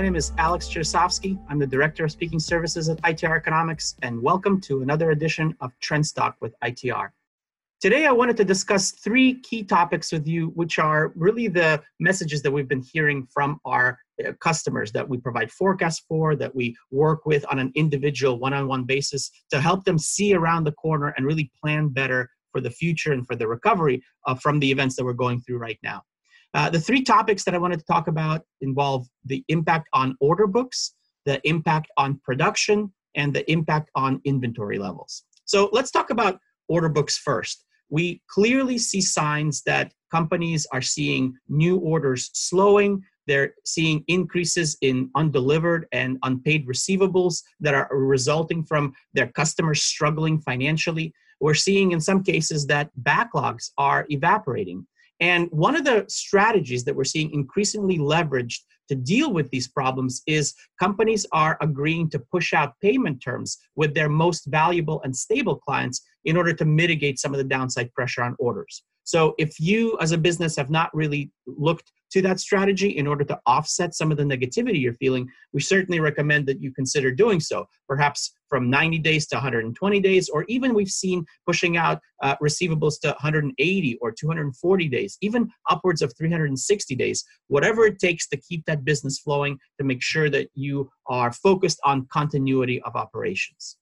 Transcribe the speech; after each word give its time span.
name 0.00 0.16
is 0.16 0.32
Alex 0.38 0.66
Chausovsky. 0.66 1.38
I'm 1.48 1.58
the 1.58 1.66
Director 1.66 2.04
of 2.04 2.10
Speaking 2.10 2.40
Services 2.40 2.88
at 2.88 3.00
ITR 3.02 3.36
Economics, 3.36 3.94
and 4.02 4.20
welcome 4.20 4.60
to 4.62 4.82
another 4.82 5.12
edition 5.12 5.54
of 5.60 5.70
Trendstock 5.80 6.34
with 6.40 6.54
ITR. 6.64 7.10
Today, 7.80 8.06
I 8.06 8.12
wanted 8.12 8.36
to 8.38 8.44
discuss 8.44 8.92
three 8.92 9.40
key 9.42 9.62
topics 9.62 10.10
with 10.10 10.26
you, 10.26 10.48
which 10.56 10.78
are 10.78 11.12
really 11.14 11.48
the 11.48 11.82
messages 12.00 12.42
that 12.42 12.50
we've 12.50 12.66
been 12.66 12.82
hearing 12.92 13.28
from 13.32 13.60
our 13.64 13.98
uh, 14.26 14.32
customers 14.40 14.90
that 14.92 15.08
we 15.08 15.18
provide 15.18 15.52
forecasts 15.52 16.02
for, 16.08 16.34
that 16.34 16.54
we 16.54 16.74
work 16.90 17.26
with 17.26 17.44
on 17.50 17.58
an 17.58 17.70
individual 17.74 18.38
one 18.38 18.54
on 18.54 18.66
one 18.66 18.84
basis 18.84 19.30
to 19.50 19.60
help 19.60 19.84
them 19.84 19.98
see 19.98 20.34
around 20.34 20.64
the 20.64 20.72
corner 20.72 21.12
and 21.16 21.26
really 21.26 21.50
plan 21.62 21.88
better 21.88 22.28
for 22.50 22.60
the 22.60 22.70
future 22.70 23.12
and 23.12 23.26
for 23.26 23.36
the 23.36 23.46
recovery 23.46 24.02
uh, 24.26 24.34
from 24.34 24.58
the 24.58 24.70
events 24.70 24.96
that 24.96 25.04
we're 25.04 25.12
going 25.12 25.40
through 25.40 25.58
right 25.58 25.78
now. 25.82 26.02
Uh, 26.54 26.70
the 26.70 26.80
three 26.80 27.02
topics 27.02 27.44
that 27.44 27.54
I 27.54 27.58
wanted 27.58 27.80
to 27.80 27.84
talk 27.84 28.08
about 28.08 28.42
involve 28.60 29.06
the 29.24 29.44
impact 29.48 29.88
on 29.92 30.16
order 30.20 30.46
books, 30.46 30.94
the 31.26 31.40
impact 31.48 31.90
on 31.96 32.20
production, 32.24 32.92
and 33.16 33.34
the 33.34 33.50
impact 33.50 33.90
on 33.94 34.20
inventory 34.24 34.78
levels. 34.78 35.24
So 35.44 35.68
let's 35.72 35.90
talk 35.90 36.10
about 36.10 36.38
order 36.68 36.88
books 36.88 37.18
first 37.18 37.64
we 37.94 38.20
clearly 38.28 38.78
see 38.78 39.00
signs 39.00 39.62
that 39.62 39.92
companies 40.10 40.66
are 40.72 40.82
seeing 40.82 41.34
new 41.48 41.76
orders 41.76 42.30
slowing. 42.34 43.02
They're 43.26 43.54
seeing 43.64 44.04
increases 44.08 44.76
in 44.80 45.10
undelivered 45.14 45.86
and 45.92 46.18
unpaid 46.24 46.66
receivables 46.66 47.42
that 47.60 47.74
are 47.74 47.88
resulting 47.92 48.64
from 48.64 48.94
their 49.12 49.28
customers 49.28 49.82
struggling 49.82 50.40
financially. 50.40 51.14
We're 51.40 51.54
seeing 51.54 51.92
in 51.92 52.00
some 52.00 52.22
cases 52.22 52.66
that 52.66 52.90
backlogs 53.02 53.70
are 53.78 54.06
evaporating. 54.08 54.86
And 55.20 55.48
one 55.50 55.76
of 55.76 55.84
the 55.84 56.04
strategies 56.08 56.84
that 56.84 56.94
we're 56.94 57.04
seeing 57.04 57.32
increasingly 57.32 57.98
leveraged 57.98 58.60
to 58.88 58.94
deal 58.94 59.32
with 59.32 59.48
these 59.50 59.68
problems 59.68 60.22
is 60.26 60.54
companies 60.78 61.26
are 61.32 61.56
agreeing 61.60 62.10
to 62.10 62.18
push 62.18 62.52
out 62.52 62.74
payment 62.82 63.22
terms 63.22 63.58
with 63.76 63.94
their 63.94 64.08
most 64.08 64.46
valuable 64.46 65.00
and 65.04 65.16
stable 65.16 65.56
clients 65.56 66.02
in 66.24 66.36
order 66.36 66.52
to 66.52 66.64
mitigate 66.64 67.18
some 67.18 67.32
of 67.32 67.38
the 67.38 67.44
downside 67.44 67.92
pressure 67.94 68.22
on 68.22 68.36
orders. 68.38 68.82
So 69.04 69.34
if 69.38 69.60
you 69.60 69.96
as 70.00 70.12
a 70.12 70.18
business 70.18 70.56
have 70.56 70.70
not 70.70 70.94
really 70.94 71.30
looked 71.46 71.92
to 72.14 72.22
that 72.22 72.38
strategy 72.38 72.90
in 72.96 73.08
order 73.08 73.24
to 73.24 73.36
offset 73.44 73.92
some 73.92 74.12
of 74.12 74.16
the 74.16 74.22
negativity 74.22 74.80
you're 74.80 74.94
feeling, 74.94 75.28
we 75.52 75.60
certainly 75.60 75.98
recommend 75.98 76.46
that 76.46 76.62
you 76.62 76.72
consider 76.72 77.10
doing 77.10 77.40
so. 77.40 77.66
Perhaps 77.88 78.32
from 78.48 78.70
90 78.70 79.00
days 79.00 79.26
to 79.26 79.34
120 79.34 79.98
days, 79.98 80.28
or 80.28 80.44
even 80.46 80.74
we've 80.74 80.88
seen 80.88 81.24
pushing 81.44 81.76
out 81.76 81.98
uh, 82.22 82.36
receivables 82.36 83.00
to 83.00 83.08
180 83.08 83.98
or 84.00 84.12
240 84.12 84.88
days, 84.88 85.18
even 85.22 85.50
upwards 85.68 86.02
of 86.02 86.14
360 86.16 86.94
days, 86.94 87.24
whatever 87.48 87.84
it 87.84 87.98
takes 87.98 88.28
to 88.28 88.36
keep 88.36 88.64
that 88.66 88.84
business 88.84 89.18
flowing 89.18 89.58
to 89.78 89.84
make 89.84 90.00
sure 90.00 90.30
that 90.30 90.48
you 90.54 90.88
are 91.08 91.32
focused 91.32 91.80
on 91.84 92.06
continuity 92.12 92.80
of 92.82 92.94
operations. 92.94 93.76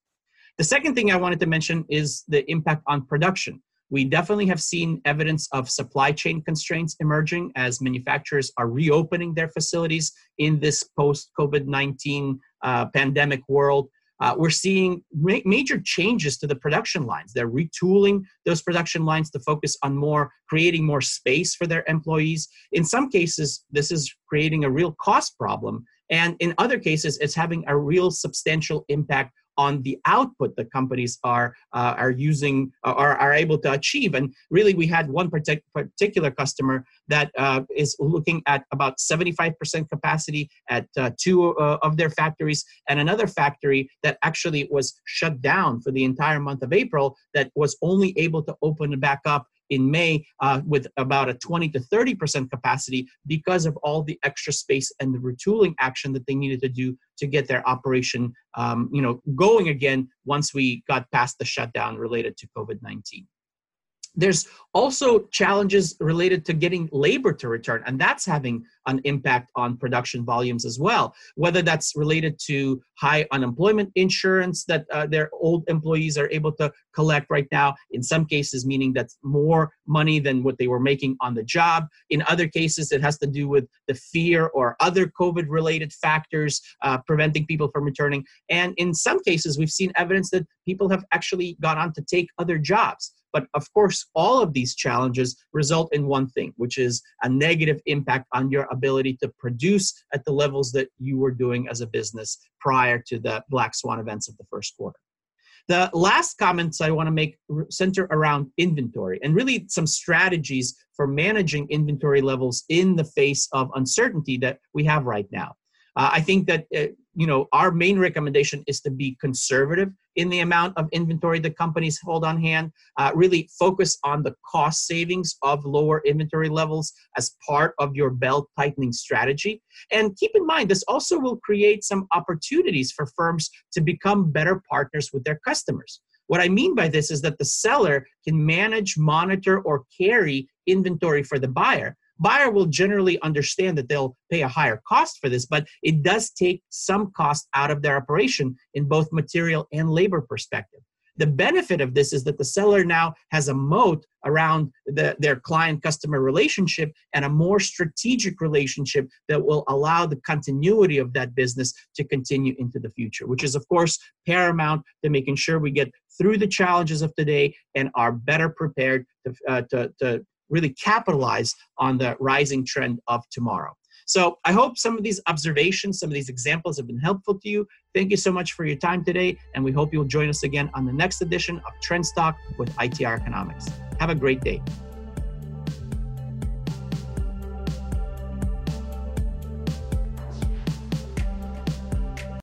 The 0.56 0.64
second 0.64 0.94
thing 0.94 1.10
I 1.10 1.16
wanted 1.16 1.40
to 1.40 1.46
mention 1.46 1.84
is 1.90 2.24
the 2.28 2.50
impact 2.50 2.82
on 2.86 3.04
production. 3.04 3.62
We 3.92 4.06
definitely 4.06 4.46
have 4.46 4.62
seen 4.62 5.02
evidence 5.04 5.46
of 5.52 5.68
supply 5.68 6.12
chain 6.12 6.40
constraints 6.40 6.96
emerging 6.98 7.52
as 7.56 7.82
manufacturers 7.82 8.50
are 8.56 8.66
reopening 8.66 9.34
their 9.34 9.50
facilities 9.50 10.12
in 10.38 10.58
this 10.60 10.82
post 10.98 11.30
COVID 11.38 11.66
19 11.66 12.40
uh, 12.64 12.86
pandemic 12.86 13.42
world. 13.48 13.90
Uh, 14.18 14.34
we're 14.38 14.48
seeing 14.48 15.04
ma- 15.12 15.44
major 15.44 15.78
changes 15.84 16.38
to 16.38 16.46
the 16.46 16.56
production 16.56 17.04
lines. 17.04 17.34
They're 17.34 17.50
retooling 17.50 18.22
those 18.46 18.62
production 18.62 19.04
lines 19.04 19.30
to 19.32 19.40
focus 19.40 19.76
on 19.82 19.94
more 19.94 20.30
creating 20.48 20.86
more 20.86 21.02
space 21.02 21.54
for 21.54 21.66
their 21.66 21.84
employees. 21.86 22.48
In 22.72 22.84
some 22.84 23.10
cases, 23.10 23.66
this 23.70 23.90
is 23.90 24.10
creating 24.26 24.64
a 24.64 24.70
real 24.70 24.92
cost 24.92 25.36
problem. 25.36 25.84
And 26.08 26.34
in 26.40 26.54
other 26.56 26.78
cases, 26.78 27.18
it's 27.18 27.34
having 27.34 27.62
a 27.66 27.76
real 27.76 28.10
substantial 28.10 28.86
impact 28.88 29.32
on 29.58 29.82
the 29.82 29.98
output 30.06 30.56
that 30.56 30.70
companies 30.70 31.18
are 31.24 31.54
uh, 31.72 31.94
are 31.96 32.10
using 32.10 32.72
uh, 32.84 32.92
are, 32.92 33.16
are 33.16 33.32
able 33.32 33.58
to 33.58 33.72
achieve. 33.72 34.14
And 34.14 34.34
really 34.50 34.74
we 34.74 34.86
had 34.86 35.08
one 35.10 35.30
partic- 35.30 35.62
particular 35.74 36.30
customer 36.30 36.84
that 37.08 37.30
uh, 37.38 37.62
is 37.74 37.96
looking 37.98 38.42
at 38.46 38.64
about 38.72 38.98
75% 38.98 39.88
capacity 39.88 40.50
at 40.68 40.86
uh, 40.96 41.10
two 41.18 41.56
uh, 41.56 41.78
of 41.82 41.96
their 41.96 42.10
factories 42.10 42.64
and 42.88 42.98
another 43.00 43.26
factory 43.26 43.88
that 44.02 44.18
actually 44.22 44.68
was 44.70 44.94
shut 45.04 45.40
down 45.40 45.80
for 45.80 45.90
the 45.90 46.04
entire 46.04 46.40
month 46.40 46.62
of 46.62 46.72
april 46.72 47.16
that 47.34 47.50
was 47.54 47.76
only 47.82 48.16
able 48.18 48.42
to 48.42 48.54
open 48.62 48.98
back 49.00 49.20
up 49.26 49.46
in 49.72 49.90
May 49.90 50.24
uh, 50.40 50.60
with 50.66 50.86
about 50.96 51.28
a 51.28 51.34
20 51.34 51.70
to 51.70 51.80
30% 51.80 52.50
capacity 52.50 53.08
because 53.26 53.66
of 53.66 53.76
all 53.78 54.02
the 54.02 54.18
extra 54.22 54.52
space 54.52 54.92
and 55.00 55.14
the 55.14 55.18
retooling 55.18 55.74
action 55.80 56.12
that 56.12 56.26
they 56.26 56.34
needed 56.34 56.60
to 56.60 56.68
do 56.68 56.96
to 57.18 57.26
get 57.26 57.48
their 57.48 57.66
operation 57.66 58.32
um, 58.54 58.90
you 58.92 59.00
know, 59.00 59.20
going 59.34 59.68
again 59.68 60.08
once 60.24 60.52
we 60.52 60.82
got 60.86 61.10
past 61.10 61.38
the 61.38 61.44
shutdown 61.44 61.96
related 61.96 62.36
to 62.36 62.48
COVID-19. 62.56 63.26
There's 64.14 64.46
also 64.74 65.20
challenges 65.26 65.96
related 66.00 66.44
to 66.46 66.52
getting 66.52 66.88
labor 66.92 67.32
to 67.32 67.48
return, 67.48 67.82
and 67.86 67.98
that's 67.98 68.26
having 68.26 68.64
an 68.86 69.00
impact 69.04 69.50
on 69.56 69.76
production 69.76 70.24
volumes 70.24 70.64
as 70.64 70.78
well. 70.78 71.14
Whether 71.36 71.62
that's 71.62 71.92
related 71.96 72.38
to 72.46 72.82
high 72.98 73.26
unemployment 73.32 73.90
insurance 73.94 74.64
that 74.64 74.86
uh, 74.90 75.06
their 75.06 75.30
old 75.32 75.64
employees 75.68 76.18
are 76.18 76.28
able 76.30 76.52
to 76.52 76.72
collect 76.94 77.26
right 77.30 77.46
now, 77.50 77.74
in 77.90 78.02
some 78.02 78.26
cases, 78.26 78.66
meaning 78.66 78.92
that's 78.92 79.16
more 79.22 79.72
money 79.86 80.18
than 80.18 80.42
what 80.42 80.58
they 80.58 80.68
were 80.68 80.80
making 80.80 81.16
on 81.20 81.34
the 81.34 81.42
job. 81.42 81.86
In 82.10 82.22
other 82.28 82.48
cases, 82.48 82.92
it 82.92 83.02
has 83.02 83.18
to 83.18 83.26
do 83.26 83.48
with 83.48 83.66
the 83.88 83.94
fear 83.94 84.46
or 84.48 84.76
other 84.80 85.06
COVID 85.06 85.46
related 85.48 85.92
factors 85.92 86.60
uh, 86.82 86.98
preventing 87.06 87.46
people 87.46 87.68
from 87.68 87.84
returning. 87.84 88.24
And 88.50 88.74
in 88.76 88.92
some 88.94 89.20
cases, 89.22 89.58
we've 89.58 89.70
seen 89.70 89.92
evidence 89.96 90.30
that 90.30 90.46
people 90.66 90.88
have 90.90 91.04
actually 91.12 91.56
gone 91.60 91.78
on 91.78 91.92
to 91.94 92.02
take 92.02 92.28
other 92.38 92.58
jobs. 92.58 93.14
But 93.32 93.46
of 93.54 93.72
course, 93.72 94.06
all 94.14 94.42
of 94.42 94.52
these 94.52 94.74
challenges 94.74 95.36
result 95.52 95.94
in 95.94 96.06
one 96.06 96.28
thing, 96.28 96.52
which 96.56 96.78
is 96.78 97.02
a 97.22 97.28
negative 97.28 97.80
impact 97.86 98.26
on 98.32 98.50
your 98.50 98.66
ability 98.70 99.16
to 99.22 99.32
produce 99.38 99.92
at 100.12 100.24
the 100.24 100.32
levels 100.32 100.72
that 100.72 100.88
you 100.98 101.18
were 101.18 101.30
doing 101.30 101.68
as 101.68 101.80
a 101.80 101.86
business 101.86 102.38
prior 102.60 102.98
to 103.06 103.18
the 103.18 103.42
black 103.48 103.74
swan 103.74 103.98
events 103.98 104.28
of 104.28 104.36
the 104.36 104.44
first 104.50 104.76
quarter. 104.76 104.98
The 105.68 105.90
last 105.92 106.38
comments 106.38 106.80
I 106.80 106.90
want 106.90 107.06
to 107.06 107.12
make 107.12 107.38
center 107.70 108.08
around 108.10 108.50
inventory 108.58 109.20
and 109.22 109.34
really 109.34 109.66
some 109.68 109.86
strategies 109.86 110.76
for 110.94 111.06
managing 111.06 111.68
inventory 111.70 112.20
levels 112.20 112.64
in 112.68 112.96
the 112.96 113.04
face 113.04 113.48
of 113.52 113.70
uncertainty 113.74 114.36
that 114.38 114.58
we 114.74 114.84
have 114.84 115.04
right 115.04 115.26
now. 115.30 115.54
Uh, 115.96 116.10
I 116.12 116.20
think 116.20 116.46
that 116.46 116.66
uh, 116.76 116.86
you 117.14 117.26
know 117.26 117.48
our 117.52 117.70
main 117.70 117.98
recommendation 117.98 118.64
is 118.66 118.80
to 118.82 118.90
be 118.90 119.16
conservative 119.20 119.90
in 120.16 120.28
the 120.28 120.40
amount 120.40 120.76
of 120.76 120.88
inventory 120.92 121.38
the 121.38 121.50
companies 121.50 121.98
hold 122.02 122.24
on 122.24 122.40
hand. 122.40 122.72
Uh, 122.98 123.10
really 123.14 123.48
focus 123.58 123.98
on 124.04 124.22
the 124.22 124.34
cost 124.50 124.86
savings 124.86 125.36
of 125.42 125.64
lower 125.64 126.02
inventory 126.06 126.48
levels 126.48 126.92
as 127.16 127.36
part 127.46 127.74
of 127.78 127.94
your 127.94 128.10
belt 128.10 128.48
tightening 128.58 128.92
strategy. 128.92 129.62
And 129.90 130.16
keep 130.16 130.32
in 130.34 130.46
mind, 130.46 130.70
this 130.70 130.84
also 130.84 131.18
will 131.18 131.36
create 131.38 131.84
some 131.84 132.06
opportunities 132.12 132.92
for 132.92 133.06
firms 133.16 133.50
to 133.72 133.80
become 133.80 134.30
better 134.30 134.62
partners 134.70 135.10
with 135.12 135.24
their 135.24 135.40
customers. 135.46 136.00
What 136.28 136.40
I 136.40 136.48
mean 136.48 136.74
by 136.74 136.88
this 136.88 137.10
is 137.10 137.20
that 137.22 137.38
the 137.38 137.44
seller 137.44 138.06
can 138.26 138.44
manage, 138.44 138.96
monitor, 138.96 139.60
or 139.60 139.84
carry 139.98 140.48
inventory 140.66 141.22
for 141.22 141.38
the 141.38 141.48
buyer 141.48 141.96
buyer 142.22 142.50
will 142.50 142.66
generally 142.66 143.20
understand 143.22 143.76
that 143.76 143.88
they'll 143.88 144.16
pay 144.30 144.42
a 144.42 144.48
higher 144.48 144.80
cost 144.86 145.18
for 145.20 145.28
this, 145.28 145.46
but 145.46 145.66
it 145.82 146.02
does 146.02 146.30
take 146.30 146.62
some 146.70 147.10
cost 147.16 147.48
out 147.54 147.70
of 147.70 147.82
their 147.82 147.96
operation 147.96 148.56
in 148.74 148.84
both 148.84 149.12
material 149.12 149.66
and 149.72 149.90
labor 149.90 150.20
perspective. 150.20 150.80
The 151.16 151.26
benefit 151.26 151.80
of 151.80 151.94
this 151.94 152.12
is 152.12 152.24
that 152.24 152.38
the 152.38 152.44
seller 152.44 152.84
now 152.84 153.12
has 153.32 153.48
a 153.48 153.54
moat 153.54 154.06
around 154.24 154.72
the, 154.86 155.14
their 155.18 155.36
client 155.36 155.82
customer 155.82 156.20
relationship 156.20 156.90
and 157.12 157.24
a 157.24 157.28
more 157.28 157.60
strategic 157.60 158.40
relationship 158.40 159.08
that 159.28 159.44
will 159.44 159.64
allow 159.68 160.06
the 160.06 160.16
continuity 160.16 160.98
of 160.98 161.12
that 161.12 161.34
business 161.34 161.74
to 161.96 162.04
continue 162.04 162.54
into 162.58 162.78
the 162.78 162.90
future, 162.90 163.26
which 163.26 163.44
is, 163.44 163.54
of 163.54 163.68
course, 163.68 163.98
paramount 164.26 164.82
to 165.04 165.10
making 165.10 165.36
sure 165.36 165.58
we 165.58 165.70
get 165.70 165.92
through 166.18 166.38
the 166.38 166.46
challenges 166.46 167.02
of 167.02 167.14
today 167.14 167.54
and 167.74 167.90
are 167.94 168.12
better 168.12 168.48
prepared 168.48 169.04
to, 169.26 169.34
uh, 169.48 169.62
to, 169.70 169.92
to 170.00 170.24
really 170.52 170.70
capitalize 170.70 171.52
on 171.78 171.98
the 171.98 172.16
rising 172.20 172.64
trend 172.64 173.00
of 173.08 173.24
tomorrow. 173.30 173.72
So 174.06 174.38
I 174.44 174.52
hope 174.52 174.76
some 174.76 174.96
of 174.96 175.02
these 175.02 175.20
observations, 175.26 175.98
some 175.98 176.10
of 176.10 176.14
these 176.14 176.28
examples 176.28 176.76
have 176.76 176.86
been 176.86 176.98
helpful 176.98 177.38
to 177.40 177.48
you. 177.48 177.66
Thank 177.94 178.10
you 178.10 178.16
so 178.16 178.30
much 178.30 178.52
for 178.52 178.64
your 178.64 178.76
time 178.76 179.04
today, 179.04 179.38
and 179.54 179.64
we 179.64 179.72
hope 179.72 179.92
you'll 179.92 180.04
join 180.04 180.28
us 180.28 180.42
again 180.42 180.70
on 180.74 180.84
the 180.84 180.92
next 180.92 181.22
edition 181.22 181.56
of 181.58 181.72
Trend 181.80 182.04
Stock 182.04 182.36
with 182.58 182.68
ITR 182.76 183.20
Economics. 183.20 183.70
Have 183.98 184.10
a 184.10 184.14
great 184.14 184.40
day. 184.42 184.60